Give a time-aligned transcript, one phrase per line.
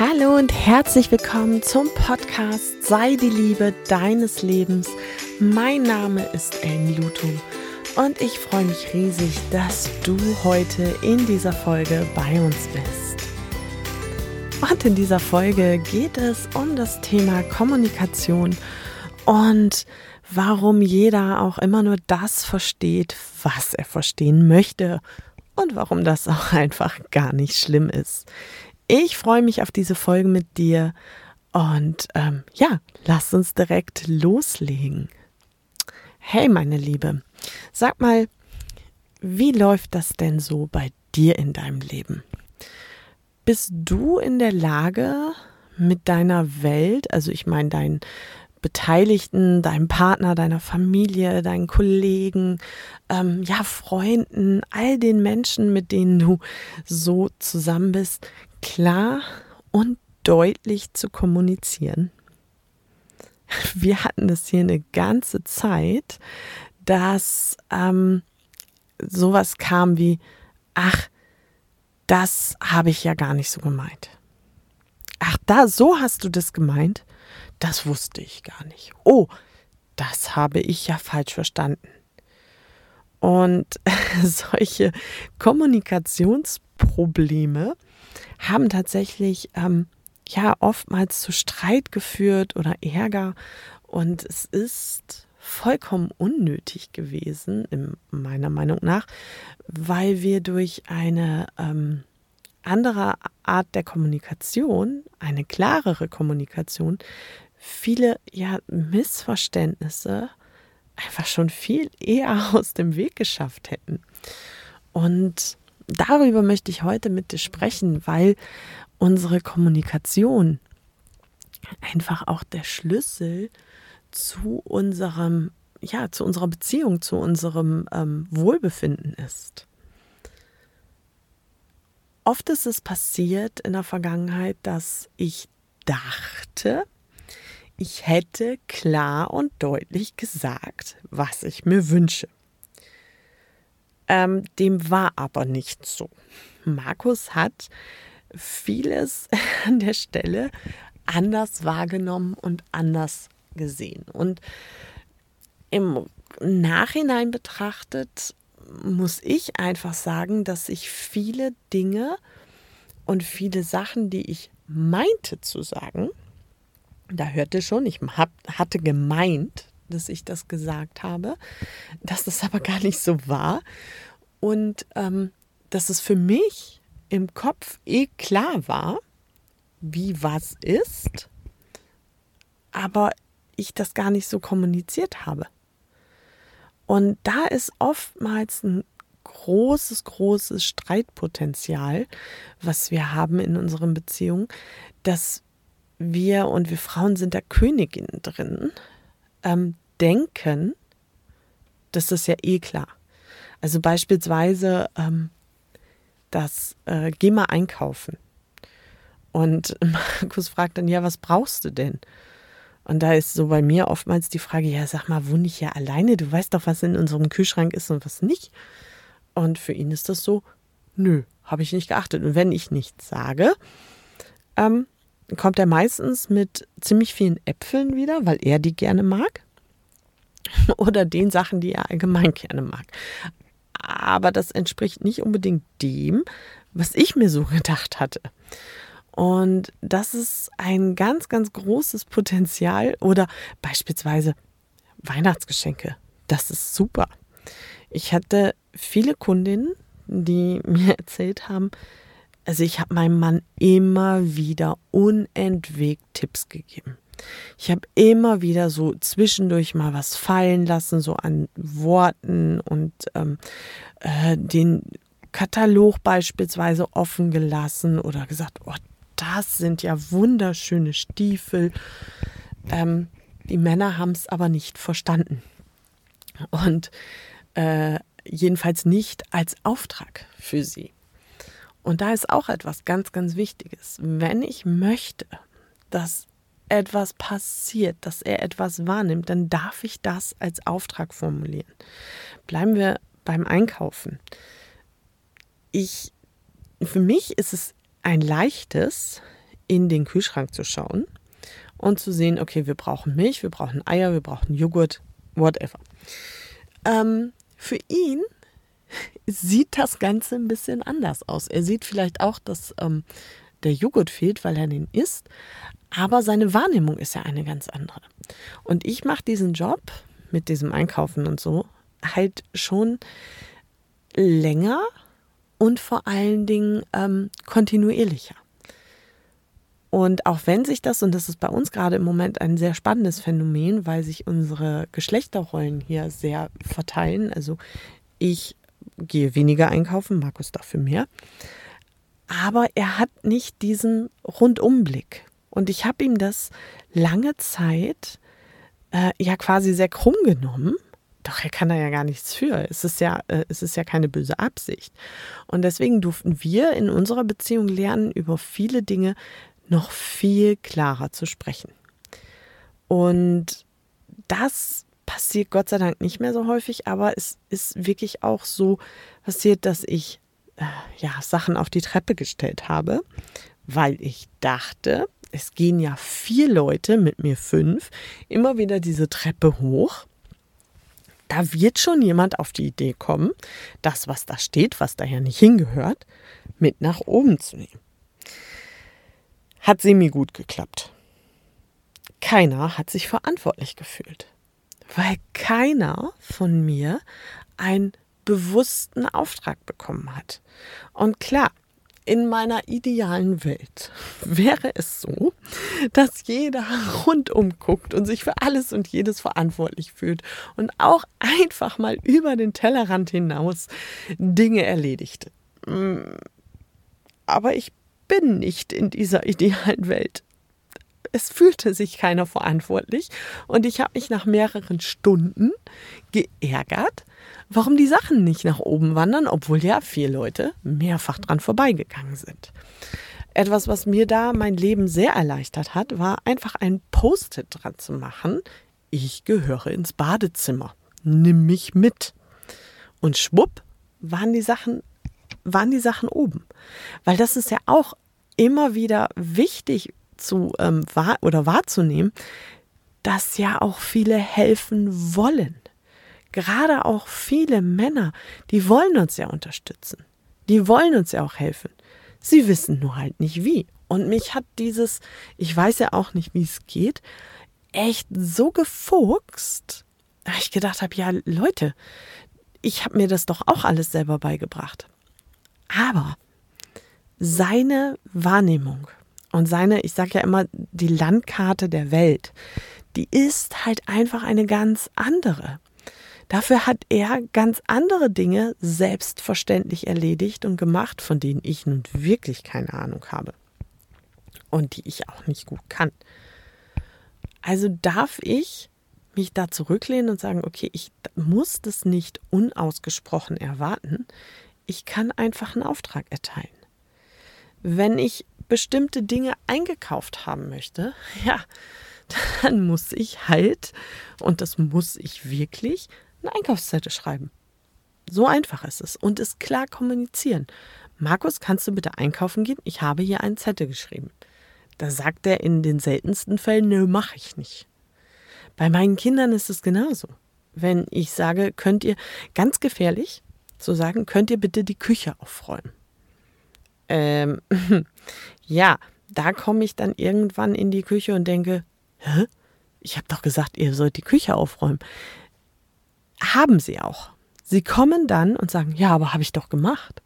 [0.00, 4.88] Hallo und herzlich willkommen zum Podcast Sei die Liebe deines Lebens.
[5.40, 7.38] Mein Name ist Amy Lutum
[7.96, 13.28] und ich freue mich riesig, dass du heute in dieser Folge bei uns bist.
[14.62, 18.56] Und in dieser Folge geht es um das Thema Kommunikation
[19.26, 19.84] und
[20.32, 25.00] warum jeder auch immer nur das versteht, was er verstehen möchte
[25.56, 28.32] und warum das auch einfach gar nicht schlimm ist.
[28.92, 30.94] Ich freue mich auf diese Folge mit dir
[31.52, 35.08] und ähm, ja, lass uns direkt loslegen.
[36.18, 37.22] Hey, meine Liebe,
[37.70, 38.26] sag mal,
[39.20, 42.24] wie läuft das denn so bei dir in deinem Leben?
[43.44, 45.34] Bist du in der Lage,
[45.76, 48.00] mit deiner Welt, also ich meine dein
[48.60, 52.58] Beteiligten, deinem Partner, deiner Familie, deinen Kollegen,
[53.08, 56.38] ähm, ja, Freunden, all den Menschen, mit denen du
[56.84, 58.26] so zusammen bist,
[58.62, 59.22] klar
[59.70, 62.10] und deutlich zu kommunizieren.
[63.74, 66.18] Wir hatten das hier eine ganze Zeit,
[66.84, 68.22] dass ähm,
[68.98, 70.18] sowas kam wie,
[70.74, 71.08] ach,
[72.06, 74.10] das habe ich ja gar nicht so gemeint.
[75.18, 77.04] Ach, da, so hast du das gemeint?
[77.58, 78.92] Das wusste ich gar nicht.
[79.04, 79.28] Oh,
[79.96, 81.86] das habe ich ja falsch verstanden.
[83.20, 83.66] Und
[84.24, 84.90] solche
[85.38, 87.76] Kommunikationsprobleme
[88.38, 89.86] haben tatsächlich ähm,
[90.28, 93.36] ja oftmals zu Streit geführt oder Ärger.
[93.86, 99.06] Und es ist vollkommen unnötig gewesen, in meiner Meinung nach,
[99.66, 102.04] weil wir durch eine ähm,
[102.62, 106.98] andere Art der Kommunikation, eine klarere Kommunikation,
[107.56, 110.30] viele ja Missverständnisse
[111.04, 114.00] einfach schon viel eher aus dem Weg geschafft hätten.
[114.92, 115.56] Und
[115.86, 118.36] darüber möchte ich heute mit dir sprechen, weil
[118.98, 120.60] unsere Kommunikation
[121.80, 123.50] einfach auch der Schlüssel
[124.10, 129.66] zu unserem, ja, zu unserer Beziehung, zu unserem ähm, Wohlbefinden ist.
[132.24, 135.48] Oft ist es passiert in der Vergangenheit, dass ich
[135.86, 136.84] dachte,
[137.80, 142.28] ich hätte klar und deutlich gesagt, was ich mir wünsche.
[144.06, 146.10] Ähm, dem war aber nicht so.
[146.66, 147.70] Markus hat
[148.34, 149.28] vieles
[149.66, 150.50] an der Stelle
[151.06, 154.04] anders wahrgenommen und anders gesehen.
[154.12, 154.42] Und
[155.70, 156.04] im
[156.38, 158.34] Nachhinein betrachtet
[158.84, 162.18] muss ich einfach sagen, dass ich viele Dinge
[163.06, 166.10] und viele Sachen, die ich meinte zu sagen,
[167.12, 171.36] da hörte schon, ich hab, hatte gemeint, dass ich das gesagt habe,
[172.02, 173.62] dass das aber gar nicht so war
[174.40, 175.32] und ähm,
[175.70, 178.98] dass es für mich im Kopf eh klar war,
[179.80, 181.28] wie was ist,
[182.72, 183.10] aber
[183.56, 185.46] ich das gar nicht so kommuniziert habe.
[186.86, 188.84] Und da ist oftmals ein
[189.24, 192.06] großes, großes Streitpotenzial,
[192.62, 194.48] was wir haben in unseren Beziehungen,
[195.02, 195.42] dass
[196.00, 198.72] wir und wir Frauen sind da Königin drin,
[199.42, 200.74] ähm, denken,
[201.92, 202.88] das ist ja eh klar.
[203.60, 205.28] Also beispielsweise ähm,
[206.30, 208.16] das, äh, geh mal einkaufen.
[209.30, 212.00] Und Markus fragt dann, ja, was brauchst du denn?
[212.84, 215.68] Und da ist so bei mir oftmals die Frage, ja, sag mal, wohne ich ja
[215.70, 216.16] alleine?
[216.16, 218.50] Du weißt doch, was in unserem Kühlschrank ist und was nicht.
[219.34, 220.42] Und für ihn ist das so,
[220.96, 222.24] nö, habe ich nicht geachtet.
[222.24, 223.52] Und wenn ich nichts sage,
[224.56, 224.86] ähm,
[225.36, 229.42] kommt er meistens mit ziemlich vielen Äpfeln wieder, weil er die gerne mag.
[230.76, 232.86] Oder den Sachen, die er allgemein gerne mag.
[233.72, 236.24] Aber das entspricht nicht unbedingt dem,
[236.72, 238.20] was ich mir so gedacht hatte.
[239.12, 242.96] Und das ist ein ganz, ganz großes Potenzial.
[243.00, 243.26] Oder
[243.60, 244.34] beispielsweise
[244.98, 245.96] Weihnachtsgeschenke.
[246.26, 247.08] Das ist super.
[247.90, 249.74] Ich hatte viele Kundinnen,
[250.06, 251.70] die mir erzählt haben,
[252.50, 256.98] also ich habe meinem Mann immer wieder unentwegt Tipps gegeben.
[257.56, 263.38] Ich habe immer wieder so zwischendurch mal was fallen lassen, so an Worten und ähm,
[264.00, 264.82] äh, den
[265.30, 268.74] Katalog beispielsweise offen gelassen oder gesagt, oh,
[269.14, 271.70] das sind ja wunderschöne Stiefel.
[272.68, 273.06] Ähm,
[273.44, 275.40] die Männer haben es aber nicht verstanden.
[276.50, 276.90] Und
[277.54, 280.90] äh, jedenfalls nicht als Auftrag für sie.
[281.82, 283.98] Und da ist auch etwas ganz, ganz Wichtiges.
[284.00, 285.26] Wenn ich möchte,
[285.90, 286.26] dass
[286.68, 291.72] etwas passiert, dass er etwas wahrnimmt, dann darf ich das als Auftrag formulieren.
[292.46, 294.20] Bleiben wir beim Einkaufen.
[295.72, 296.12] Ich,
[296.82, 299.20] für mich ist es ein leichtes,
[299.66, 301.06] in den Kühlschrank zu schauen
[301.76, 305.00] und zu sehen, okay, wir brauchen Milch, wir brauchen Eier, wir brauchen Joghurt,
[305.34, 305.78] whatever.
[306.84, 308.22] Ähm, für ihn
[309.26, 311.48] sieht das Ganze ein bisschen anders aus.
[311.48, 313.04] Er sieht vielleicht auch, dass ähm,
[313.62, 315.28] der Joghurt fehlt, weil er den isst,
[315.90, 318.00] aber seine Wahrnehmung ist ja eine ganz andere.
[318.62, 319.80] Und ich mache diesen Job
[320.30, 321.66] mit diesem Einkaufen und so
[322.02, 322.98] halt schon
[324.16, 324.82] länger
[325.58, 328.36] und vor allen Dingen ähm, kontinuierlicher.
[329.90, 332.74] Und auch wenn sich das, und das ist bei uns gerade im Moment ein sehr
[332.74, 337.32] spannendes Phänomen, weil sich unsere Geschlechterrollen hier sehr verteilen.
[337.32, 337.58] Also
[338.20, 338.54] ich
[338.98, 341.06] gehe weniger einkaufen, Markus dafür mehr.
[342.26, 345.24] Aber er hat nicht diesen Rundumblick.
[345.50, 346.50] Und ich habe ihm das
[346.92, 348.20] lange Zeit
[348.92, 350.76] äh, ja quasi sehr krumm genommen.
[351.22, 352.68] Doch er kann da ja gar nichts für.
[352.70, 354.94] Es ist ja, äh, es ist ja keine böse Absicht.
[355.46, 359.14] Und deswegen durften wir in unserer Beziehung lernen, über viele Dinge
[359.68, 361.72] noch viel klarer zu sprechen.
[362.88, 363.66] Und
[364.28, 368.78] das passiert Gott sei Dank nicht mehr so häufig, aber es ist wirklich auch so
[369.24, 370.20] passiert, dass ich
[370.54, 370.64] äh,
[370.98, 373.00] ja Sachen auf die Treppe gestellt habe,
[373.66, 377.90] weil ich dachte, es gehen ja vier Leute mit mir fünf
[378.28, 380.06] immer wieder diese Treppe hoch.
[381.26, 383.32] Da wird schon jemand auf die Idee kommen,
[383.82, 386.06] das, was da steht, was da ja nicht hingehört,
[386.60, 387.80] mit nach oben zu nehmen.
[389.58, 390.92] Hat semi gut geklappt.
[392.20, 394.28] Keiner hat sich verantwortlich gefühlt,
[394.94, 397.00] weil keiner von mir
[397.56, 397.92] einen
[398.24, 400.40] bewussten Auftrag bekommen hat.
[400.92, 401.50] Und klar,
[402.04, 403.92] in meiner idealen Welt
[404.24, 405.32] wäre es so,
[405.92, 406.64] dass jeder
[407.06, 410.22] rundum guckt und sich für alles und jedes verantwortlich fühlt
[410.56, 413.68] und auch einfach mal über den Tellerrand hinaus
[414.18, 415.30] Dinge erledigt.
[415.66, 416.16] Mm,
[417.26, 417.72] aber ich
[418.08, 420.24] bin nicht in dieser idealen Welt.
[421.12, 423.08] Es fühlte sich keiner verantwortlich
[423.46, 425.52] und ich habe mich nach mehreren Stunden
[426.12, 427.04] geärgert,
[427.48, 432.52] warum die Sachen nicht nach oben wandern, obwohl ja vier Leute mehrfach dran vorbeigegangen sind.
[433.34, 437.92] Etwas, was mir da mein Leben sehr erleichtert hat, war einfach ein Post-it dran zu
[437.92, 438.40] machen.
[438.90, 440.74] Ich gehöre ins Badezimmer.
[441.04, 442.12] Nimm mich mit.
[443.00, 443.62] Und schwupp
[444.00, 444.82] waren die Sachen
[445.44, 446.44] waren die Sachen oben.
[447.04, 447.94] Weil das ist ja auch
[448.36, 452.12] immer wieder wichtig zu ähm, wahr oder wahrzunehmen,
[453.02, 455.56] dass ja auch viele helfen wollen.
[456.32, 458.12] Gerade auch viele Männer,
[458.50, 460.04] die wollen uns ja unterstützen.
[460.48, 461.70] Die wollen uns ja auch helfen.
[462.20, 463.66] Sie wissen nur halt nicht wie.
[463.88, 465.00] Und mich hat dieses,
[465.36, 467.02] ich weiß ja auch nicht, wie es geht,
[467.72, 469.84] echt so gefuchst,
[470.24, 471.74] dass ich gedacht habe, ja Leute,
[472.62, 474.88] ich habe mir das doch auch alles selber beigebracht.
[475.68, 476.16] Aber
[477.18, 478.88] seine Wahrnehmung
[479.32, 482.32] und seine, ich sage ja immer, die Landkarte der Welt,
[482.96, 485.60] die ist halt einfach eine ganz andere.
[486.28, 492.44] Dafür hat er ganz andere Dinge selbstverständlich erledigt und gemacht, von denen ich nun wirklich
[492.44, 493.34] keine Ahnung habe
[494.48, 495.90] und die ich auch nicht gut kann.
[497.42, 498.70] Also darf ich
[499.16, 504.06] mich da zurücklehnen und sagen, okay, ich muss das nicht unausgesprochen erwarten.
[504.66, 506.48] Ich kann einfach einen Auftrag erteilen.
[507.62, 510.92] Wenn ich bestimmte Dinge eingekauft haben möchte,
[511.24, 511.42] ja,
[512.42, 513.72] dann muss ich halt,
[514.20, 515.88] und das muss ich wirklich,
[516.22, 517.30] eine Einkaufszettel schreiben.
[518.10, 520.46] So einfach ist es und es klar kommunizieren.
[520.98, 522.58] Markus, kannst du bitte einkaufen gehen?
[522.64, 524.10] Ich habe hier einen Zettel geschrieben.
[524.76, 527.68] Da sagt er in den seltensten Fällen, nö, mache ich nicht.
[528.56, 530.08] Bei meinen Kindern ist es genauso.
[530.52, 531.96] Wenn ich sage, könnt ihr,
[532.34, 533.22] ganz gefährlich
[533.58, 535.72] zu sagen, könnt ihr bitte die Küche aufräumen.
[536.88, 537.40] Ähm,
[538.50, 538.78] ja,
[539.08, 541.64] da komme ich dann irgendwann in die Küche und denke,
[541.98, 542.26] hä?
[542.80, 544.78] Ich habe doch gesagt, ihr sollt die Küche aufräumen.
[546.20, 547.10] Haben sie auch.
[547.44, 550.02] Sie kommen dann und sagen, ja, aber habe ich doch gemacht.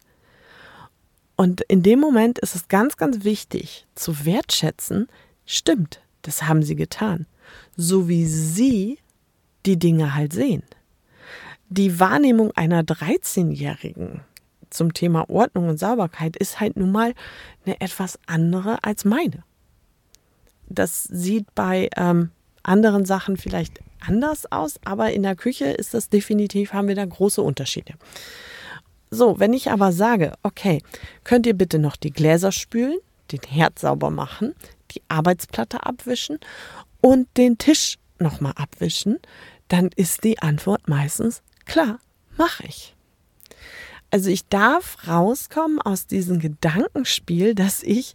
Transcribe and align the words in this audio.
Und 1.37 1.63
in 1.63 1.83
dem 1.83 2.01
Moment 2.01 2.39
ist 2.39 2.55
es 2.55 2.69
ganz, 2.69 2.97
ganz 2.97 3.25
wichtig 3.25 3.87
zu 3.95 4.25
wertschätzen, 4.25 5.09
stimmt, 5.47 6.01
das 6.23 6.45
haben 6.45 6.63
sie 6.63 6.77
getan. 6.77 7.27
So 7.77 8.09
wie 8.09 8.27
sie 8.27 8.99
die 9.67 9.79
Dinge 9.79 10.15
halt 10.15 10.33
sehen. 10.33 10.63
Die 11.69 11.99
Wahrnehmung 11.99 12.51
einer 12.53 12.83
13-Jährigen 12.83 14.21
zum 14.75 14.93
Thema 14.95 15.29
Ordnung 15.31 15.69
und 15.69 15.79
Sauberkeit 15.79 16.37
ist 16.37 16.61
halt 16.61 16.77
nun 16.77 16.93
mal 16.93 17.15
eine 17.65 17.81
etwas 17.81 18.19
andere 18.27 18.83
als 18.83 19.05
meine. 19.05 19.43
Das 20.69 21.05
sieht 21.05 21.55
bei 21.55 21.89
ähm, 21.97 22.31
anderen 22.63 23.05
Sachen 23.05 23.37
vielleicht 23.37 23.81
anders 24.01 24.51
aus, 24.51 24.79
aber 24.85 25.13
in 25.13 25.23
der 25.23 25.37
Küche 25.37 25.67
ist 25.67 25.95
das 25.95 26.09
definitiv, 26.09 26.73
haben 26.73 26.89
wir 26.89 26.95
da 26.95 27.05
große 27.05 27.43
Unterschiede. 27.43 27.95
So, 29.11 29.39
wenn 29.39 29.53
ich 29.53 29.71
aber 29.71 29.93
sage, 29.93 30.33
okay, 30.43 30.83
könnt 31.23 31.47
ihr 31.47 31.55
bitte 31.55 31.79
noch 31.79 31.97
die 31.97 32.11
Gläser 32.11 32.53
spülen, 32.53 32.99
den 33.31 33.41
Herd 33.49 33.79
sauber 33.79 34.11
machen, 34.11 34.55
die 34.91 35.03
Arbeitsplatte 35.09 35.87
abwischen 35.87 36.39
und 37.01 37.29
den 37.37 37.59
Tisch 37.59 37.97
nochmal 38.19 38.55
abwischen, 38.57 39.19
dann 39.69 39.91
ist 39.97 40.25
die 40.25 40.41
Antwort 40.41 40.89
meistens 40.89 41.43
klar, 41.65 41.99
mache 42.37 42.67
ich. 42.67 42.94
Also 44.15 44.31
ich 44.31 44.47
darf 44.47 45.09
rauskommen 45.09 45.81
aus 45.81 46.07
diesem 46.07 46.39
Gedankenspiel, 46.39 47.57
dass 47.57 47.83
ich 47.83 48.15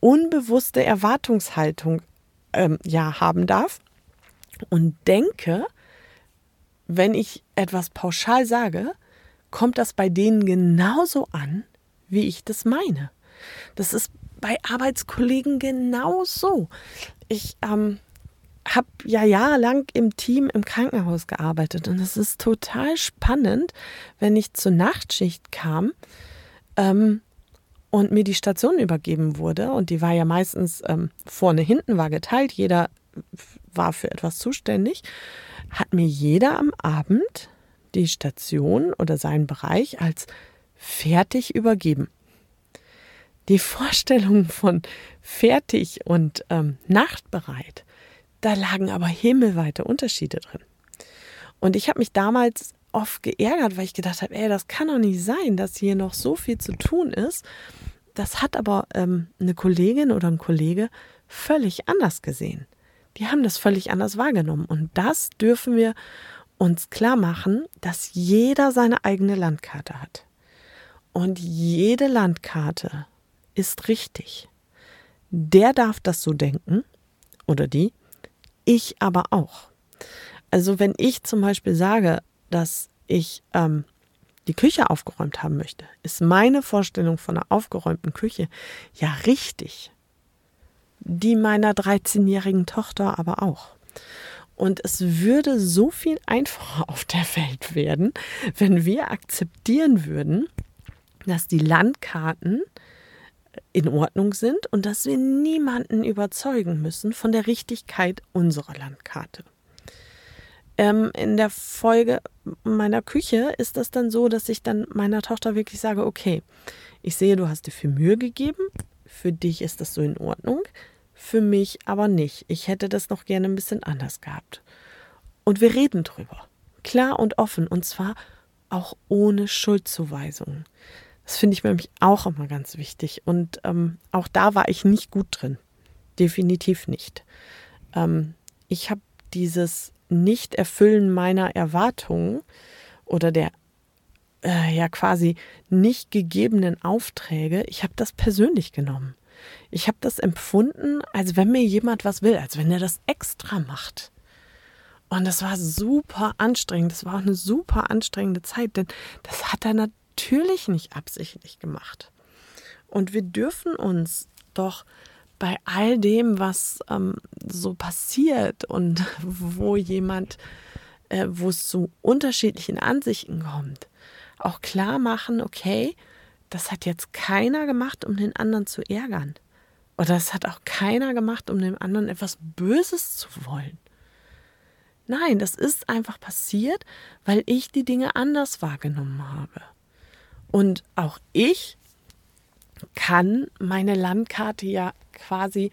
unbewusste 0.00 0.82
Erwartungshaltung 0.82 2.00
ähm, 2.54 2.78
ja 2.86 3.20
haben 3.20 3.46
darf 3.46 3.80
und 4.70 4.96
denke, 5.06 5.66
wenn 6.86 7.12
ich 7.12 7.44
etwas 7.54 7.90
pauschal 7.90 8.46
sage, 8.46 8.92
kommt 9.50 9.76
das 9.76 9.92
bei 9.92 10.08
denen 10.08 10.46
genauso 10.46 11.28
an, 11.32 11.64
wie 12.08 12.26
ich 12.26 12.42
das 12.42 12.64
meine. 12.64 13.10
Das 13.74 13.92
ist 13.92 14.10
bei 14.40 14.56
Arbeitskollegen 14.66 15.58
genauso. 15.58 16.70
Ich 17.28 17.58
ähm, 17.60 17.98
habe 18.74 18.88
ja 19.04 19.24
jahrelang 19.24 19.86
im 19.92 20.16
Team 20.16 20.50
im 20.52 20.64
Krankenhaus 20.64 21.26
gearbeitet 21.26 21.88
und 21.88 22.00
es 22.00 22.16
ist 22.16 22.40
total 22.40 22.96
spannend, 22.96 23.72
wenn 24.18 24.36
ich 24.36 24.54
zur 24.54 24.72
Nachtschicht 24.72 25.52
kam 25.52 25.92
ähm, 26.76 27.20
und 27.90 28.10
mir 28.10 28.24
die 28.24 28.34
Station 28.34 28.78
übergeben 28.78 29.38
wurde 29.38 29.72
und 29.72 29.90
die 29.90 30.00
war 30.00 30.12
ja 30.12 30.24
meistens 30.24 30.82
ähm, 30.86 31.10
vorne, 31.26 31.62
hinten 31.62 31.96
war 31.96 32.10
geteilt, 32.10 32.52
jeder 32.52 32.90
war 33.72 33.92
für 33.92 34.10
etwas 34.10 34.38
zuständig, 34.38 35.02
hat 35.70 35.94
mir 35.94 36.06
jeder 36.06 36.58
am 36.58 36.72
Abend 36.78 37.48
die 37.94 38.08
Station 38.08 38.92
oder 38.92 39.16
seinen 39.16 39.46
Bereich 39.46 40.00
als 40.00 40.26
fertig 40.74 41.54
übergeben. 41.54 42.08
Die 43.48 43.58
Vorstellung 43.58 44.46
von 44.46 44.82
fertig 45.22 46.00
und 46.04 46.44
ähm, 46.50 46.78
nachtbereit, 46.88 47.84
da 48.40 48.54
lagen 48.54 48.90
aber 48.90 49.06
himmelweite 49.06 49.84
Unterschiede 49.84 50.38
drin. 50.40 50.60
Und 51.60 51.76
ich 51.76 51.88
habe 51.88 51.98
mich 51.98 52.12
damals 52.12 52.74
oft 52.92 53.22
geärgert, 53.22 53.76
weil 53.76 53.84
ich 53.84 53.94
gedacht 53.94 54.22
habe, 54.22 54.34
ey, 54.34 54.48
das 54.48 54.68
kann 54.68 54.88
doch 54.88 54.98
nicht 54.98 55.22
sein, 55.22 55.56
dass 55.56 55.76
hier 55.76 55.94
noch 55.94 56.14
so 56.14 56.36
viel 56.36 56.58
zu 56.58 56.72
tun 56.72 57.12
ist. 57.12 57.44
Das 58.14 58.40
hat 58.40 58.56
aber 58.56 58.86
ähm, 58.94 59.28
eine 59.38 59.54
Kollegin 59.54 60.10
oder 60.10 60.28
ein 60.28 60.38
Kollege 60.38 60.88
völlig 61.28 61.88
anders 61.88 62.22
gesehen. 62.22 62.66
Die 63.16 63.26
haben 63.26 63.42
das 63.42 63.58
völlig 63.58 63.90
anders 63.90 64.16
wahrgenommen. 64.16 64.64
Und 64.66 64.90
das 64.94 65.30
dürfen 65.40 65.76
wir 65.76 65.94
uns 66.58 66.90
klar 66.90 67.16
machen, 67.16 67.66
dass 67.80 68.10
jeder 68.14 68.72
seine 68.72 69.04
eigene 69.04 69.34
Landkarte 69.34 70.00
hat. 70.00 70.24
Und 71.12 71.38
jede 71.38 72.06
Landkarte 72.06 73.06
ist 73.54 73.88
richtig. 73.88 74.48
Der 75.30 75.72
darf 75.72 76.00
das 76.00 76.22
so 76.22 76.32
denken 76.32 76.84
oder 77.46 77.66
die, 77.66 77.92
ich 78.66 78.96
aber 78.98 79.24
auch. 79.30 79.70
Also 80.50 80.78
wenn 80.78 80.92
ich 80.98 81.22
zum 81.22 81.40
Beispiel 81.40 81.74
sage, 81.74 82.22
dass 82.50 82.90
ich 83.06 83.42
ähm, 83.54 83.84
die 84.48 84.54
Küche 84.54 84.90
aufgeräumt 84.90 85.42
haben 85.42 85.56
möchte, 85.56 85.86
ist 86.02 86.20
meine 86.20 86.62
Vorstellung 86.62 87.18
von 87.18 87.36
einer 87.36 87.46
aufgeräumten 87.48 88.12
Küche 88.12 88.48
ja 88.94 89.14
richtig. 89.26 89.90
Die 91.00 91.36
meiner 91.36 91.72
13-jährigen 91.72 92.66
Tochter 92.66 93.18
aber 93.18 93.42
auch. 93.42 93.76
Und 94.56 94.80
es 94.84 95.00
würde 95.20 95.60
so 95.60 95.90
viel 95.90 96.18
einfacher 96.26 96.84
auf 96.88 97.04
der 97.04 97.24
Welt 97.34 97.74
werden, 97.74 98.12
wenn 98.56 98.84
wir 98.84 99.10
akzeptieren 99.10 100.06
würden, 100.06 100.48
dass 101.26 101.48
die 101.48 101.58
Landkarten 101.58 102.62
in 103.72 103.88
Ordnung 103.88 104.34
sind 104.34 104.66
und 104.72 104.86
dass 104.86 105.06
wir 105.06 105.16
niemanden 105.16 106.04
überzeugen 106.04 106.80
müssen 106.82 107.12
von 107.12 107.32
der 107.32 107.46
Richtigkeit 107.46 108.22
unserer 108.32 108.74
Landkarte. 108.74 109.44
Ähm, 110.78 111.10
in 111.16 111.36
der 111.36 111.50
Folge 111.50 112.20
meiner 112.62 113.02
Küche 113.02 113.54
ist 113.58 113.76
das 113.76 113.90
dann 113.90 114.10
so, 114.10 114.28
dass 114.28 114.48
ich 114.48 114.62
dann 114.62 114.86
meiner 114.92 115.22
Tochter 115.22 115.54
wirklich 115.54 115.80
sage, 115.80 116.04
okay, 116.04 116.42
ich 117.02 117.16
sehe, 117.16 117.36
du 117.36 117.48
hast 117.48 117.66
dir 117.66 117.70
viel 117.70 117.90
Mühe 117.90 118.16
gegeben, 118.16 118.62
für 119.06 119.32
dich 119.32 119.62
ist 119.62 119.80
das 119.80 119.94
so 119.94 120.02
in 120.02 120.18
Ordnung, 120.18 120.62
für 121.14 121.40
mich 121.40 121.78
aber 121.86 122.08
nicht. 122.08 122.44
Ich 122.48 122.68
hätte 122.68 122.88
das 122.88 123.08
noch 123.08 123.24
gerne 123.24 123.48
ein 123.48 123.54
bisschen 123.54 123.82
anders 123.82 124.20
gehabt. 124.20 124.62
Und 125.44 125.60
wir 125.60 125.74
reden 125.74 126.04
drüber, 126.04 126.46
klar 126.82 127.18
und 127.18 127.38
offen, 127.38 127.66
und 127.66 127.84
zwar 127.84 128.14
auch 128.68 128.94
ohne 129.08 129.48
Schuldzuweisungen. 129.48 130.64
Das 131.26 131.36
finde 131.36 131.54
ich 131.54 131.64
nämlich 131.64 131.90
auch 132.00 132.26
immer 132.26 132.46
ganz 132.46 132.78
wichtig. 132.78 133.22
Und 133.24 133.60
ähm, 133.64 133.98
auch 134.12 134.28
da 134.28 134.54
war 134.54 134.68
ich 134.68 134.84
nicht 134.84 135.10
gut 135.10 135.26
drin. 135.30 135.58
Definitiv 136.18 136.88
nicht. 136.88 137.24
Ähm, 137.94 138.34
ich 138.68 138.90
habe 138.90 139.00
dieses 139.34 139.92
Nicht-Erfüllen 140.08 141.10
meiner 141.10 141.54
Erwartungen 141.56 142.42
oder 143.04 143.32
der 143.32 143.50
äh, 144.42 144.74
ja 144.74 144.88
quasi 144.88 145.34
nicht 145.68 146.10
gegebenen 146.10 146.82
Aufträge, 146.82 147.64
ich 147.64 147.82
habe 147.82 147.92
das 147.96 148.12
persönlich 148.12 148.72
genommen. 148.72 149.16
Ich 149.70 149.88
habe 149.88 149.98
das 150.00 150.18
empfunden, 150.18 151.02
als 151.12 151.36
wenn 151.36 151.50
mir 151.50 151.62
jemand 151.62 152.04
was 152.04 152.22
will, 152.22 152.36
als 152.36 152.56
wenn 152.56 152.70
er 152.70 152.78
das 152.78 153.00
extra 153.06 153.58
macht. 153.58 154.12
Und 155.08 155.24
das 155.24 155.42
war 155.42 155.56
super 155.56 156.34
anstrengend. 156.38 156.92
Das 156.92 157.04
war 157.04 157.16
auch 157.16 157.22
eine 157.22 157.34
super 157.34 157.90
anstrengende 157.90 158.42
Zeit, 158.42 158.76
denn 158.76 158.86
das 159.22 159.52
hat 159.52 159.64
er 159.64 159.74
natürlich 160.16 160.68
nicht 160.68 160.96
absichtlich 160.96 161.58
gemacht. 161.58 162.10
Und 162.88 163.12
wir 163.12 163.22
dürfen 163.22 163.76
uns 163.76 164.28
doch 164.54 164.84
bei 165.38 165.56
all 165.64 165.98
dem, 165.98 166.38
was 166.38 166.78
ähm, 166.88 167.16
so 167.46 167.74
passiert 167.74 168.64
und 168.64 169.04
wo 169.22 169.76
jemand, 169.76 170.38
äh, 171.10 171.26
wo 171.28 171.50
es 171.50 171.68
zu 171.68 171.90
unterschiedlichen 172.00 172.78
Ansichten 172.78 173.42
kommt, 173.42 173.88
auch 174.38 174.60
klar 174.62 174.98
machen, 174.98 175.42
okay, 175.42 175.94
das 176.48 176.70
hat 176.72 176.86
jetzt 176.86 177.12
keiner 177.12 177.66
gemacht, 177.66 178.04
um 178.04 178.16
den 178.16 178.34
anderen 178.36 178.66
zu 178.66 178.82
ärgern. 178.88 179.34
Oder 179.98 180.14
das 180.14 180.32
hat 180.32 180.46
auch 180.46 180.60
keiner 180.64 181.12
gemacht, 181.12 181.50
um 181.50 181.58
dem 181.58 181.76
anderen 181.80 182.08
etwas 182.08 182.38
Böses 182.40 183.16
zu 183.16 183.28
wollen. 183.44 183.78
Nein, 185.06 185.38
das 185.38 185.54
ist 185.54 185.88
einfach 185.88 186.18
passiert, 186.18 186.84
weil 187.24 187.42
ich 187.46 187.70
die 187.70 187.84
Dinge 187.84 188.16
anders 188.16 188.62
wahrgenommen 188.62 189.22
habe. 189.32 189.75
Und 190.50 190.82
auch 190.94 191.18
ich 191.32 191.76
kann 192.94 193.46
meine 193.58 193.94
Landkarte 193.94 194.66
ja 194.66 194.92
quasi 195.12 195.72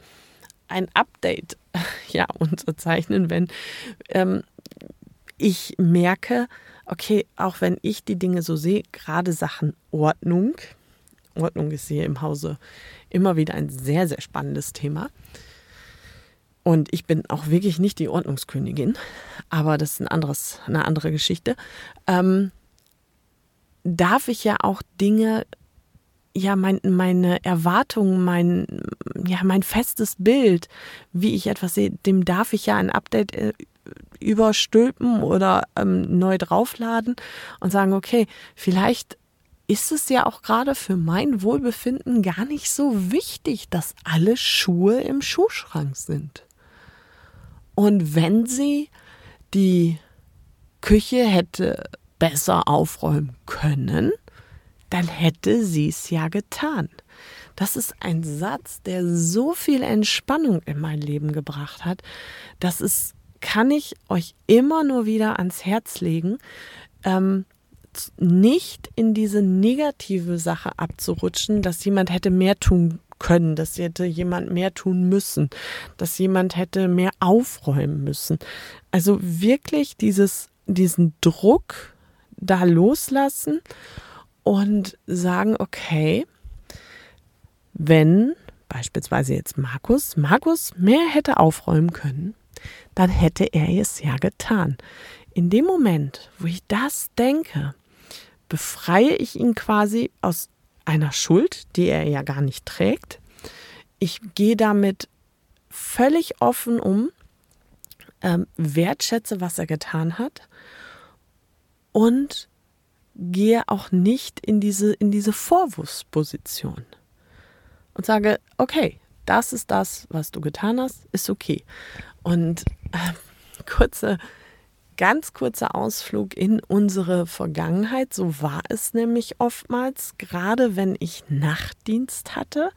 ein 0.68 0.88
Update 0.94 1.58
ja, 2.10 2.26
unterzeichnen, 2.40 3.30
wenn 3.30 3.48
ähm, 4.10 4.44
ich 5.38 5.76
merke, 5.78 6.48
okay, 6.86 7.26
auch 7.36 7.62
wenn 7.62 7.78
ich 7.82 8.04
die 8.04 8.18
Dinge 8.18 8.42
so 8.42 8.56
sehe, 8.56 8.84
gerade 8.92 9.34
Sachen 9.34 9.76
Ordnung, 9.92 10.56
Ordnung 11.36 11.72
ist 11.72 11.88
hier 11.88 12.06
im 12.06 12.22
Hause 12.22 12.58
immer 13.10 13.36
wieder 13.36 13.54
ein 13.56 13.70
sehr, 13.70 14.08
sehr 14.08 14.22
spannendes 14.22 14.74
Thema. 14.74 15.10
Und 16.64 16.94
ich 16.94 17.06
bin 17.06 17.24
auch 17.30 17.48
wirklich 17.48 17.80
nicht 17.80 18.00
die 18.00 18.08
Ordnungskönigin, 18.08 18.98
aber 19.50 19.78
das 19.78 19.94
ist 19.94 20.02
ein 20.02 20.08
anderes, 20.08 20.62
eine 20.66 20.86
andere 20.86 21.12
Geschichte. 21.12 21.56
Ähm, 22.08 22.52
darf 23.84 24.28
ich 24.28 24.44
ja 24.44 24.58
auch 24.62 24.82
Dinge, 25.00 25.46
ja, 26.36 26.56
mein, 26.56 26.80
meine 26.84 27.44
Erwartungen, 27.46 28.24
mein, 28.24 28.66
ja, 29.28 29.40
mein 29.44 29.64
festes 29.64 30.16
Bild, 30.18 30.68
wie 31.12 31.36
ich 31.36 31.48
etwas 31.48 31.76
sehe, 31.76 31.92
dem 32.06 32.26
darf 32.26 32.54
ich 32.54 32.66
ja 32.66 32.76
ein 32.78 32.90
Update 32.90 33.36
äh, 33.36 33.54
überstülpen 34.20 35.22
oder 35.22 35.64
ähm, 35.76 36.18
neu 36.18 36.38
draufladen 36.38 37.16
und 37.60 37.72
sagen, 37.72 37.94
okay, 37.94 38.28
vielleicht 38.56 39.18
ist 39.68 39.92
es 39.92 40.10
ja 40.10 40.26
auch 40.26 40.42
gerade 40.42 40.76
für 40.76 40.98
mein 40.98 41.42
Wohlbefinden 41.42 42.22
gar 42.22 42.46
nicht 42.46 42.70
so 42.70 43.12
wichtig, 43.12 43.70
dass 43.70 43.96
alle 44.04 44.38
Schuhe 44.38 45.02
im 45.02 45.22
Schuhschrank 45.22 45.96
sind. 45.96 46.44
Und 47.76 48.16
wenn 48.16 48.46
sie 48.46 48.90
die 49.54 49.98
Küche 50.82 51.26
hätte 51.26 51.84
besser 52.24 52.70
aufräumen 52.70 53.36
können, 53.46 54.14
dann 54.90 55.10
hätte 55.10 55.66
sie 55.66 55.90
es 55.90 56.10
ja 56.10 56.30
getan. 56.30 56.88
Das 57.58 57.76
ist 57.76 57.96
ein 58.00 58.24
Satz, 58.24 58.82
der 58.82 59.06
so 59.06 59.52
viel 59.54 59.84
Entspannung 59.84 60.62
in 60.66 60.80
mein 60.80 61.02
Leben 61.02 61.34
gebracht 61.34 61.84
hat. 61.84 62.02
Das 62.62 62.80
ist, 62.80 63.14
kann 63.42 63.72
ich 63.72 63.96
euch 64.08 64.36
immer 64.48 64.86
nur 64.86 65.06
wieder 65.06 65.38
ans 65.38 65.66
Herz 65.66 66.00
legen, 66.00 66.38
ähm, 67.04 67.44
nicht 68.18 68.90
in 68.96 69.14
diese 69.14 69.42
negative 69.42 70.40
Sache 70.40 70.72
abzurutschen, 70.78 71.62
dass 71.62 71.84
jemand 71.84 72.10
hätte 72.10 72.30
mehr 72.30 72.58
tun 72.58 73.00
können, 73.20 73.58
dass 73.58 73.78
hätte 73.78 74.06
jemand 74.06 74.50
mehr 74.50 74.74
tun 74.74 75.10
müssen, 75.10 75.50
dass 75.98 76.18
jemand 76.20 76.56
hätte 76.56 76.88
mehr 76.88 77.12
aufräumen 77.20 78.06
müssen. 78.06 78.40
Also 78.92 79.20
wirklich 79.22 79.98
dieses, 79.98 80.48
diesen 80.68 81.16
Druck 81.20 81.93
da 82.38 82.64
loslassen 82.64 83.62
und 84.44 84.98
sagen, 85.08 85.56
okay, 85.58 86.26
wenn 87.74 88.36
beispielsweise 88.70 89.34
jetzt 89.34 89.58
Markus, 89.58 90.18
Markus 90.18 90.74
mehr 90.78 91.08
hätte 91.10 91.38
aufräumen 91.38 91.94
können, 91.94 92.36
dann 92.96 93.10
hätte 93.10 93.46
er 93.46 93.70
es 93.70 94.02
ja 94.02 94.16
getan. 94.18 94.78
In 95.34 95.50
dem 95.50 95.66
Moment, 95.66 96.30
wo 96.40 96.48
ich 96.48 96.66
das 96.68 97.10
denke, 97.18 97.74
befreie 98.50 99.16
ich 99.16 99.40
ihn 99.40 99.56
quasi 99.56 100.12
aus 100.22 100.50
einer 100.86 101.12
Schuld, 101.12 101.76
die 101.76 101.88
er 101.88 102.04
ja 102.08 102.22
gar 102.22 102.42
nicht 102.42 102.66
trägt. 102.66 103.20
ich 104.00 104.20
gehe 104.36 104.58
damit 104.58 105.08
völlig 105.70 106.42
offen 106.42 106.80
um, 106.80 107.10
ähm, 108.22 108.48
wertschätze, 108.58 109.40
was 109.40 109.60
er 109.60 109.66
getan 109.66 110.18
hat 110.20 110.48
und 111.94 112.50
gehe 113.16 113.64
auch 113.68 113.92
nicht 113.92 114.42
in 114.42 114.60
diese, 114.60 114.92
in 114.94 115.12
diese 115.12 115.32
Vorwurfsposition 115.32 116.86
und 117.94 118.06
sage, 118.06 118.40
okay, 118.58 119.00
das 119.26 119.54
ist 119.54 119.72
das, 119.72 120.08
was 120.10 120.32
du 120.32 120.42
getan 120.42 120.82
hast, 120.82 121.06
ist 121.14 121.30
okay. 121.30 121.64
Und 122.24 122.66
äh, 122.92 123.64
kurze, 123.66 124.18
ganz 124.98 125.34
kurzer 125.34 125.76
Ausflug 125.76 126.36
in 126.36 126.60
unsere 126.60 127.26
Vergangenheit. 127.26 128.14
So 128.14 128.42
war 128.42 128.62
es 128.70 128.94
nämlich 128.94 129.40
oftmals, 129.40 130.16
gerade 130.18 130.76
wenn 130.76 130.96
ich 131.00 131.24
Nachtdienst 131.30 132.36
hatte. 132.36 132.72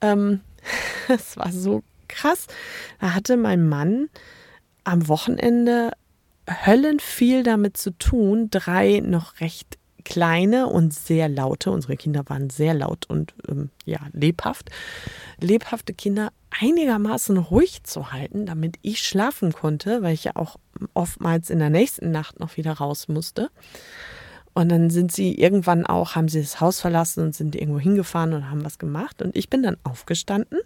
Ähm, 0.00 0.40
es 1.08 1.36
war 1.36 1.52
so 1.52 1.82
krass. 2.08 2.46
Da 3.00 3.14
hatte 3.14 3.36
mein 3.36 3.66
Mann 3.68 4.10
am 4.84 5.08
Wochenende 5.08 5.92
höllenviel 6.48 7.42
damit 7.42 7.76
zu 7.76 7.96
tun, 7.96 8.48
drei 8.50 9.00
noch 9.00 9.40
recht 9.40 9.78
kleine 10.04 10.66
und 10.66 10.92
sehr 10.92 11.28
laute, 11.28 11.70
unsere 11.70 11.96
Kinder 11.96 12.24
waren 12.28 12.50
sehr 12.50 12.74
laut 12.74 13.06
und 13.08 13.34
ähm, 13.48 13.70
ja, 13.84 14.00
lebhaft, 14.12 14.70
lebhafte 15.40 15.94
Kinder 15.94 16.30
einigermaßen 16.60 17.36
ruhig 17.36 17.84
zu 17.84 18.12
halten, 18.12 18.46
damit 18.46 18.76
ich 18.82 19.00
schlafen 19.00 19.52
konnte, 19.52 20.02
weil 20.02 20.14
ich 20.14 20.24
ja 20.24 20.32
auch 20.36 20.56
oftmals 20.92 21.50
in 21.50 21.58
der 21.58 21.70
nächsten 21.70 22.10
Nacht 22.10 22.38
noch 22.38 22.56
wieder 22.56 22.72
raus 22.72 23.08
musste. 23.08 23.50
Und 24.52 24.68
dann 24.68 24.88
sind 24.88 25.10
sie 25.10 25.34
irgendwann 25.34 25.84
auch, 25.84 26.14
haben 26.14 26.28
sie 26.28 26.40
das 26.40 26.60
Haus 26.60 26.80
verlassen 26.80 27.24
und 27.24 27.34
sind 27.34 27.56
irgendwo 27.56 27.80
hingefahren 27.80 28.34
und 28.34 28.50
haben 28.50 28.64
was 28.64 28.78
gemacht. 28.78 29.20
Und 29.20 29.36
ich 29.36 29.50
bin 29.50 29.64
dann 29.64 29.76
aufgestanden, 29.82 30.60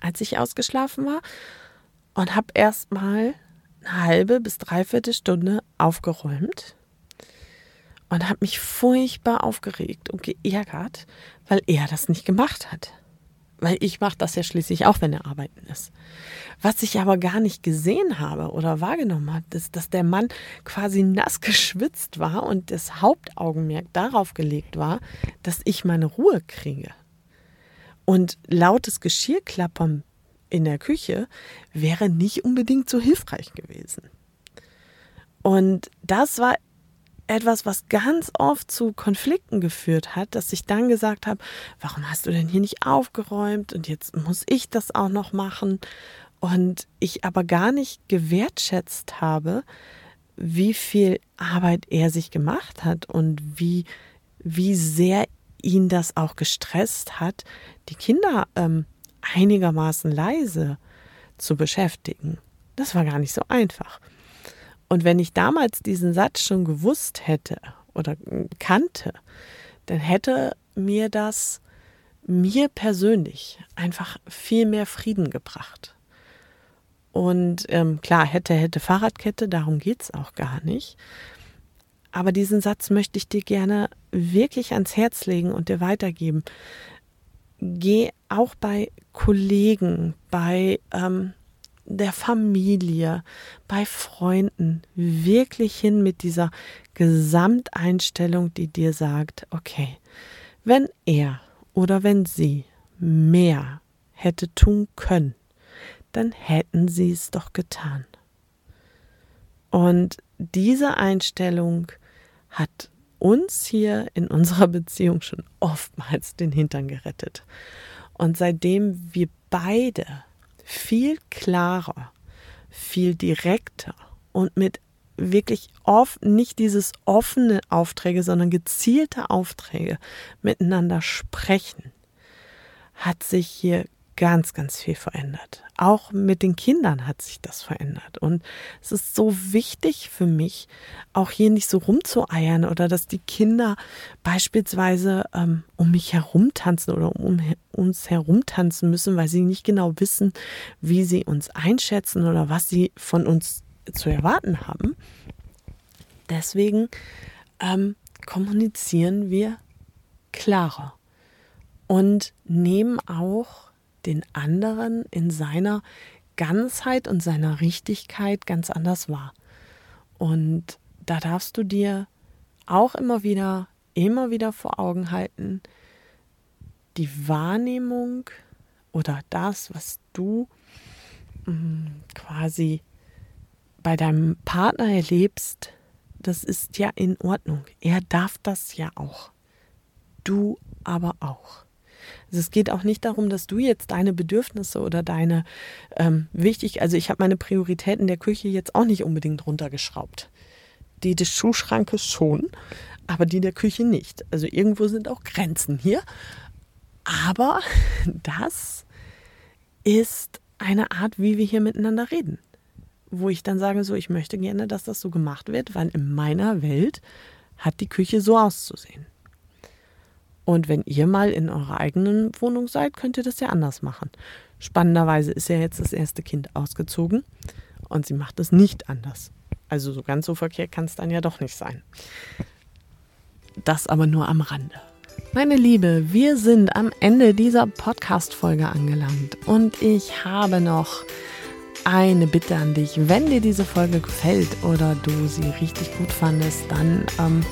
als 0.00 0.20
ich 0.22 0.38
ausgeschlafen 0.38 1.04
war, 1.04 1.20
und 2.14 2.34
habe 2.34 2.48
erstmal 2.54 3.34
eine 3.84 4.04
halbe 4.04 4.40
bis 4.40 4.58
dreiviertel 4.58 5.12
Stunde 5.12 5.62
aufgeräumt 5.78 6.76
und 8.08 8.28
habe 8.28 8.38
mich 8.40 8.60
furchtbar 8.60 9.42
aufgeregt 9.42 10.10
und 10.10 10.22
geärgert, 10.22 11.06
weil 11.48 11.62
er 11.66 11.86
das 11.86 12.08
nicht 12.08 12.24
gemacht 12.24 12.70
hat. 12.70 12.92
Weil 13.58 13.76
ich 13.80 14.00
mache 14.00 14.18
das 14.18 14.34
ja 14.34 14.42
schließlich 14.42 14.86
auch, 14.86 15.00
wenn 15.00 15.12
er 15.12 15.24
arbeiten 15.24 15.64
ist. 15.68 15.92
Was 16.60 16.82
ich 16.82 16.98
aber 16.98 17.16
gar 17.16 17.38
nicht 17.40 17.62
gesehen 17.62 18.18
habe 18.18 18.50
oder 18.50 18.80
wahrgenommen 18.80 19.32
habe, 19.32 19.44
ist, 19.54 19.76
dass 19.76 19.88
der 19.88 20.02
Mann 20.02 20.28
quasi 20.64 21.04
nass 21.04 21.40
geschwitzt 21.40 22.18
war 22.18 22.42
und 22.42 22.70
das 22.70 23.00
Hauptaugenmerk 23.00 23.86
darauf 23.92 24.34
gelegt 24.34 24.76
war, 24.76 24.98
dass 25.42 25.60
ich 25.64 25.84
meine 25.84 26.06
Ruhe 26.06 26.42
kriege. 26.46 26.90
Und 28.04 28.36
lautes 28.48 29.00
Geschirrklappern 29.00 30.02
in 30.52 30.64
der 30.64 30.78
Küche 30.78 31.28
wäre 31.72 32.10
nicht 32.10 32.44
unbedingt 32.44 32.90
so 32.90 33.00
hilfreich 33.00 33.52
gewesen. 33.54 34.02
Und 35.42 35.90
das 36.02 36.38
war 36.38 36.56
etwas, 37.26 37.64
was 37.64 37.88
ganz 37.88 38.30
oft 38.38 38.70
zu 38.70 38.92
Konflikten 38.92 39.60
geführt 39.60 40.14
hat, 40.14 40.34
dass 40.34 40.52
ich 40.52 40.64
dann 40.66 40.88
gesagt 40.88 41.26
habe, 41.26 41.42
warum 41.80 42.10
hast 42.10 42.26
du 42.26 42.30
denn 42.30 42.48
hier 42.48 42.60
nicht 42.60 42.86
aufgeräumt 42.86 43.72
und 43.72 43.88
jetzt 43.88 44.14
muss 44.14 44.44
ich 44.48 44.68
das 44.68 44.94
auch 44.94 45.08
noch 45.08 45.32
machen 45.32 45.80
und 46.40 46.86
ich 47.00 47.24
aber 47.24 47.44
gar 47.44 47.72
nicht 47.72 48.06
gewertschätzt 48.08 49.22
habe, 49.22 49.64
wie 50.36 50.74
viel 50.74 51.18
Arbeit 51.38 51.86
er 51.88 52.10
sich 52.10 52.30
gemacht 52.30 52.84
hat 52.84 53.06
und 53.06 53.40
wie, 53.58 53.84
wie 54.38 54.74
sehr 54.74 55.24
ihn 55.62 55.88
das 55.88 56.16
auch 56.16 56.36
gestresst 56.36 57.20
hat, 57.20 57.44
die 57.88 57.94
Kinder 57.94 58.46
ähm, 58.56 58.84
einigermaßen 59.34 60.10
leise 60.10 60.78
zu 61.38 61.56
beschäftigen. 61.56 62.38
Das 62.76 62.94
war 62.94 63.04
gar 63.04 63.18
nicht 63.18 63.32
so 63.32 63.42
einfach. 63.48 64.00
Und 64.88 65.04
wenn 65.04 65.18
ich 65.18 65.32
damals 65.32 65.80
diesen 65.80 66.12
Satz 66.12 66.42
schon 66.42 66.64
gewusst 66.64 67.26
hätte 67.26 67.56
oder 67.94 68.16
kannte, 68.58 69.12
dann 69.86 69.98
hätte 69.98 70.52
mir 70.74 71.08
das 71.08 71.60
mir 72.26 72.68
persönlich 72.68 73.58
einfach 73.74 74.18
viel 74.28 74.66
mehr 74.66 74.86
Frieden 74.86 75.30
gebracht. 75.30 75.94
Und 77.10 77.66
ähm, 77.68 78.00
klar, 78.00 78.24
hätte, 78.24 78.54
hätte 78.54 78.80
Fahrradkette, 78.80 79.48
darum 79.48 79.78
geht 79.78 80.02
es 80.02 80.14
auch 80.14 80.34
gar 80.34 80.62
nicht. 80.62 80.96
Aber 82.10 82.32
diesen 82.32 82.60
Satz 82.60 82.90
möchte 82.90 83.16
ich 83.18 83.28
dir 83.28 83.42
gerne 83.42 83.88
wirklich 84.12 84.72
ans 84.72 84.96
Herz 84.96 85.26
legen 85.26 85.52
und 85.52 85.68
dir 85.68 85.80
weitergeben 85.80 86.44
geh 87.62 88.10
auch 88.38 88.54
bei 88.54 88.90
Kollegen, 89.12 90.14
bei 90.30 90.80
ähm, 90.92 91.34
der 91.84 92.12
Familie, 92.12 93.24
bei 93.68 93.84
Freunden 93.84 94.82
wirklich 94.94 95.76
hin 95.76 96.02
mit 96.02 96.22
dieser 96.22 96.50
Gesamteinstellung, 96.94 98.54
die 98.54 98.68
dir 98.68 98.92
sagt, 98.92 99.46
okay, 99.50 99.98
wenn 100.64 100.88
er 101.04 101.40
oder 101.74 102.02
wenn 102.02 102.24
sie 102.24 102.64
mehr 102.98 103.80
hätte 104.12 104.54
tun 104.54 104.88
können, 104.96 105.34
dann 106.12 106.32
hätten 106.32 106.88
sie 106.88 107.10
es 107.10 107.30
doch 107.30 107.52
getan. 107.52 108.06
Und 109.70 110.18
diese 110.38 110.96
Einstellung 110.98 111.90
hat 112.50 112.90
uns 113.18 113.64
hier 113.64 114.08
in 114.14 114.26
unserer 114.26 114.68
Beziehung 114.68 115.22
schon 115.22 115.44
oftmals 115.60 116.36
den 116.36 116.52
Hintern 116.52 116.88
gerettet. 116.88 117.44
Und 118.14 118.36
seitdem 118.36 119.10
wir 119.12 119.28
beide 119.50 120.06
viel 120.64 121.18
klarer, 121.30 122.12
viel 122.70 123.14
direkter 123.14 123.94
und 124.32 124.56
mit 124.56 124.80
wirklich 125.16 125.68
oft 125.84 126.24
nicht 126.24 126.58
dieses 126.58 126.92
offene 127.04 127.60
Aufträge, 127.68 128.22
sondern 128.22 128.50
gezielte 128.50 129.30
Aufträge 129.30 129.98
miteinander 130.40 131.02
sprechen, 131.02 131.92
hat 132.94 133.22
sich 133.22 133.46
hier 133.48 133.84
ganz, 134.16 134.54
ganz 134.54 134.80
viel 134.80 134.94
verändert. 134.94 135.62
Auch 135.76 136.12
mit 136.12 136.42
den 136.42 136.56
Kindern 136.56 137.06
hat 137.06 137.22
sich 137.22 137.40
das 137.40 137.62
verändert. 137.62 138.18
Und 138.18 138.42
es 138.80 138.92
ist 138.92 139.14
so 139.14 139.34
wichtig 139.52 140.10
für 140.10 140.26
mich, 140.26 140.68
auch 141.12 141.30
hier 141.30 141.50
nicht 141.50 141.68
so 141.68 141.78
rumzueiern 141.78 142.64
oder 142.64 142.88
dass 142.88 143.06
die 143.06 143.18
Kinder 143.18 143.76
beispielsweise 144.22 145.24
ähm, 145.34 145.64
um 145.76 145.90
mich 145.90 146.12
herumtanzen 146.12 146.94
oder 146.94 147.16
um 147.16 147.40
uns 147.72 148.10
herumtanzen 148.10 148.90
müssen, 148.90 149.16
weil 149.16 149.28
sie 149.28 149.40
nicht 149.40 149.64
genau 149.64 149.92
wissen, 149.96 150.32
wie 150.80 151.04
sie 151.04 151.24
uns 151.24 151.50
einschätzen 151.50 152.26
oder 152.26 152.48
was 152.48 152.68
sie 152.68 152.92
von 152.96 153.26
uns 153.26 153.62
zu 153.92 154.10
erwarten 154.10 154.66
haben. 154.68 154.94
Deswegen 156.28 156.88
ähm, 157.60 157.96
kommunizieren 158.26 159.30
wir 159.30 159.58
klarer 160.32 160.94
und 161.86 162.32
nehmen 162.44 162.98
auch 163.00 163.71
den 164.06 164.22
anderen 164.32 165.04
in 165.10 165.30
seiner 165.30 165.82
Ganzheit 166.36 167.08
und 167.08 167.22
seiner 167.22 167.60
Richtigkeit 167.60 168.46
ganz 168.46 168.70
anders 168.70 169.08
wahr. 169.08 169.34
Und 170.18 170.78
da 171.04 171.18
darfst 171.18 171.56
du 171.56 171.64
dir 171.64 172.08
auch 172.66 172.94
immer 172.94 173.22
wieder, 173.22 173.68
immer 173.94 174.30
wieder 174.30 174.52
vor 174.52 174.78
Augen 174.78 175.10
halten, 175.10 175.60
die 176.96 177.28
Wahrnehmung 177.28 178.28
oder 178.92 179.20
das, 179.30 179.74
was 179.74 180.00
du 180.12 180.48
mm, 181.46 181.86
quasi 182.14 182.82
bei 183.82 183.96
deinem 183.96 184.36
Partner 184.44 184.92
erlebst, 184.92 185.72
das 186.18 186.44
ist 186.44 186.78
ja 186.78 186.90
in 186.94 187.16
Ordnung. 187.20 187.64
Er 187.80 188.00
darf 188.00 188.38
das 188.42 188.76
ja 188.76 188.90
auch. 188.94 189.32
Du 190.24 190.58
aber 190.84 191.16
auch. 191.20 191.64
Also 192.26 192.40
es 192.40 192.50
geht 192.50 192.70
auch 192.70 192.82
nicht 192.82 193.04
darum, 193.04 193.28
dass 193.28 193.46
du 193.46 193.58
jetzt 193.58 193.90
deine 193.90 194.12
Bedürfnisse 194.12 194.80
oder 194.80 195.02
deine 195.02 195.44
ähm, 195.96 196.28
wichtig, 196.32 196.82
also 196.82 196.96
ich 196.96 197.10
habe 197.10 197.22
meine 197.22 197.36
Prioritäten 197.36 198.06
der 198.06 198.16
Küche 198.16 198.48
jetzt 198.48 198.74
auch 198.74 198.84
nicht 198.84 199.04
unbedingt 199.04 199.46
runtergeschraubt. 199.46 200.30
Die 201.02 201.16
des 201.16 201.28
Schuhschrankes 201.28 202.04
schon, 202.04 202.50
aber 203.06 203.26
die 203.26 203.40
der 203.40 203.52
Küche 203.52 203.84
nicht. 203.84 204.24
Also 204.30 204.46
irgendwo 204.50 204.86
sind 204.88 205.08
auch 205.08 205.24
Grenzen 205.24 205.78
hier. 205.78 206.02
Aber 207.04 207.60
das 208.06 208.84
ist 209.84 210.40
eine 210.58 210.90
Art, 210.92 211.18
wie 211.18 211.38
wir 211.38 211.44
hier 211.44 211.60
miteinander 211.60 212.10
reden. 212.10 212.38
Wo 213.10 213.28
ich 213.28 213.42
dann 213.42 213.58
sage, 213.58 213.84
so, 213.84 213.94
ich 213.94 214.08
möchte 214.08 214.38
gerne, 214.38 214.66
dass 214.66 214.84
das 214.84 215.00
so 215.00 215.10
gemacht 215.10 215.50
wird, 215.52 215.74
weil 215.74 215.88
in 215.88 216.14
meiner 216.14 216.62
Welt 216.62 217.02
hat 217.58 217.80
die 217.80 217.88
Küche 217.88 218.20
so 218.20 218.38
auszusehen. 218.38 219.06
Und 220.44 220.68
wenn 220.68 220.82
ihr 220.86 221.06
mal 221.06 221.30
in 221.30 221.48
eurer 221.48 221.78
eigenen 221.80 222.32
Wohnung 222.40 222.68
seid, 222.68 222.96
könnt 222.96 223.16
ihr 223.16 223.22
das 223.22 223.40
ja 223.40 223.48
anders 223.48 223.82
machen. 223.82 224.10
Spannenderweise 224.58 225.32
ist 225.32 225.48
ja 225.48 225.56
jetzt 225.56 225.80
das 225.80 225.92
erste 225.92 226.22
Kind 226.22 226.54
ausgezogen 226.54 227.24
und 227.88 228.06
sie 228.06 228.14
macht 228.14 228.40
es 228.40 228.52
nicht 228.52 228.88
anders. 228.88 229.30
Also 229.68 229.92
so 229.92 230.02
ganz 230.02 230.26
so 230.26 230.34
verkehrt 230.34 230.72
kann 230.72 230.84
es 230.84 230.94
dann 230.94 231.10
ja 231.10 231.20
doch 231.20 231.40
nicht 231.40 231.56
sein. 231.56 231.82
Das 233.64 233.86
aber 233.86 234.06
nur 234.06 234.28
am 234.28 234.40
Rande. 234.40 234.74
Meine 235.32 235.56
Liebe, 235.56 236.12
wir 236.12 236.36
sind 236.36 236.74
am 236.76 236.90
Ende 237.00 237.34
dieser 237.34 237.66
Podcast-Folge 237.66 238.68
angelangt 238.68 239.36
und 239.46 239.80
ich 239.82 240.24
habe 240.24 240.60
noch 240.60 241.04
eine 241.84 242.26
Bitte 242.26 242.56
an 242.56 242.74
dich. 242.74 243.08
Wenn 243.08 243.26
dir 243.26 243.40
diese 243.40 243.64
Folge 243.64 244.00
gefällt 244.00 244.62
oder 244.62 244.94
du 244.94 245.26
sie 245.26 245.48
richtig 245.60 245.96
gut 245.96 246.12
fandest, 246.12 246.70
dann 246.70 247.06
ähm, 247.18 247.44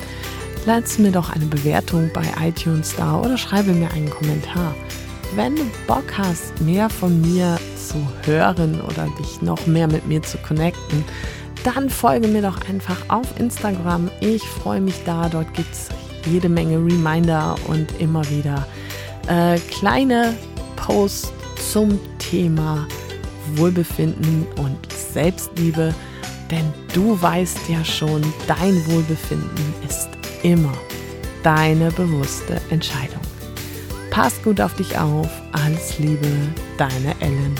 lass 0.66 0.98
mir 0.98 1.12
doch 1.12 1.30
eine 1.30 1.46
Bewertung 1.46 2.10
bei 2.12 2.24
iTunes 2.40 2.94
da 2.96 3.20
oder 3.20 3.36
schreibe 3.38 3.72
mir 3.72 3.90
einen 3.92 4.10
Kommentar. 4.10 4.74
Wenn 5.34 5.56
du 5.56 5.62
Bock 5.86 6.04
hast, 6.16 6.60
mehr 6.60 6.90
von 6.90 7.20
mir 7.20 7.58
zu 7.76 7.96
hören 8.24 8.80
oder 8.80 9.06
dich 9.18 9.42
noch 9.42 9.66
mehr 9.66 9.86
mit 9.86 10.06
mir 10.06 10.22
zu 10.22 10.38
connecten, 10.38 11.04
dann 11.62 11.90
folge 11.90 12.26
mir 12.26 12.42
doch 12.42 12.68
einfach 12.68 12.98
auf 13.08 13.38
Instagram. 13.38 14.10
Ich 14.20 14.42
freue 14.42 14.80
mich 14.80 14.96
da. 15.04 15.28
Dort 15.28 15.52
gibt 15.54 15.72
es 15.72 15.88
jede 16.26 16.48
Menge 16.48 16.76
Reminder 16.78 17.54
und 17.68 18.00
immer 18.00 18.28
wieder 18.30 18.66
äh, 19.28 19.58
kleine 19.70 20.34
Posts 20.76 21.32
zum 21.72 21.98
Thema 22.18 22.86
Wohlbefinden 23.56 24.46
und 24.56 24.78
Selbstliebe. 25.12 25.94
Denn 26.50 26.72
du 26.94 27.20
weißt 27.20 27.58
ja 27.68 27.84
schon, 27.84 28.22
dein 28.48 28.84
Wohlbefinden 28.86 29.74
ist 29.88 30.19
immer 30.42 30.72
deine 31.42 31.90
bewusste 31.90 32.60
Entscheidung. 32.70 33.20
Pass 34.10 34.42
gut 34.42 34.60
auf 34.60 34.74
dich 34.74 34.98
auf. 34.98 35.28
Alles 35.52 35.98
Liebe, 35.98 36.28
deine 36.76 37.14
Ellen. 37.20 37.54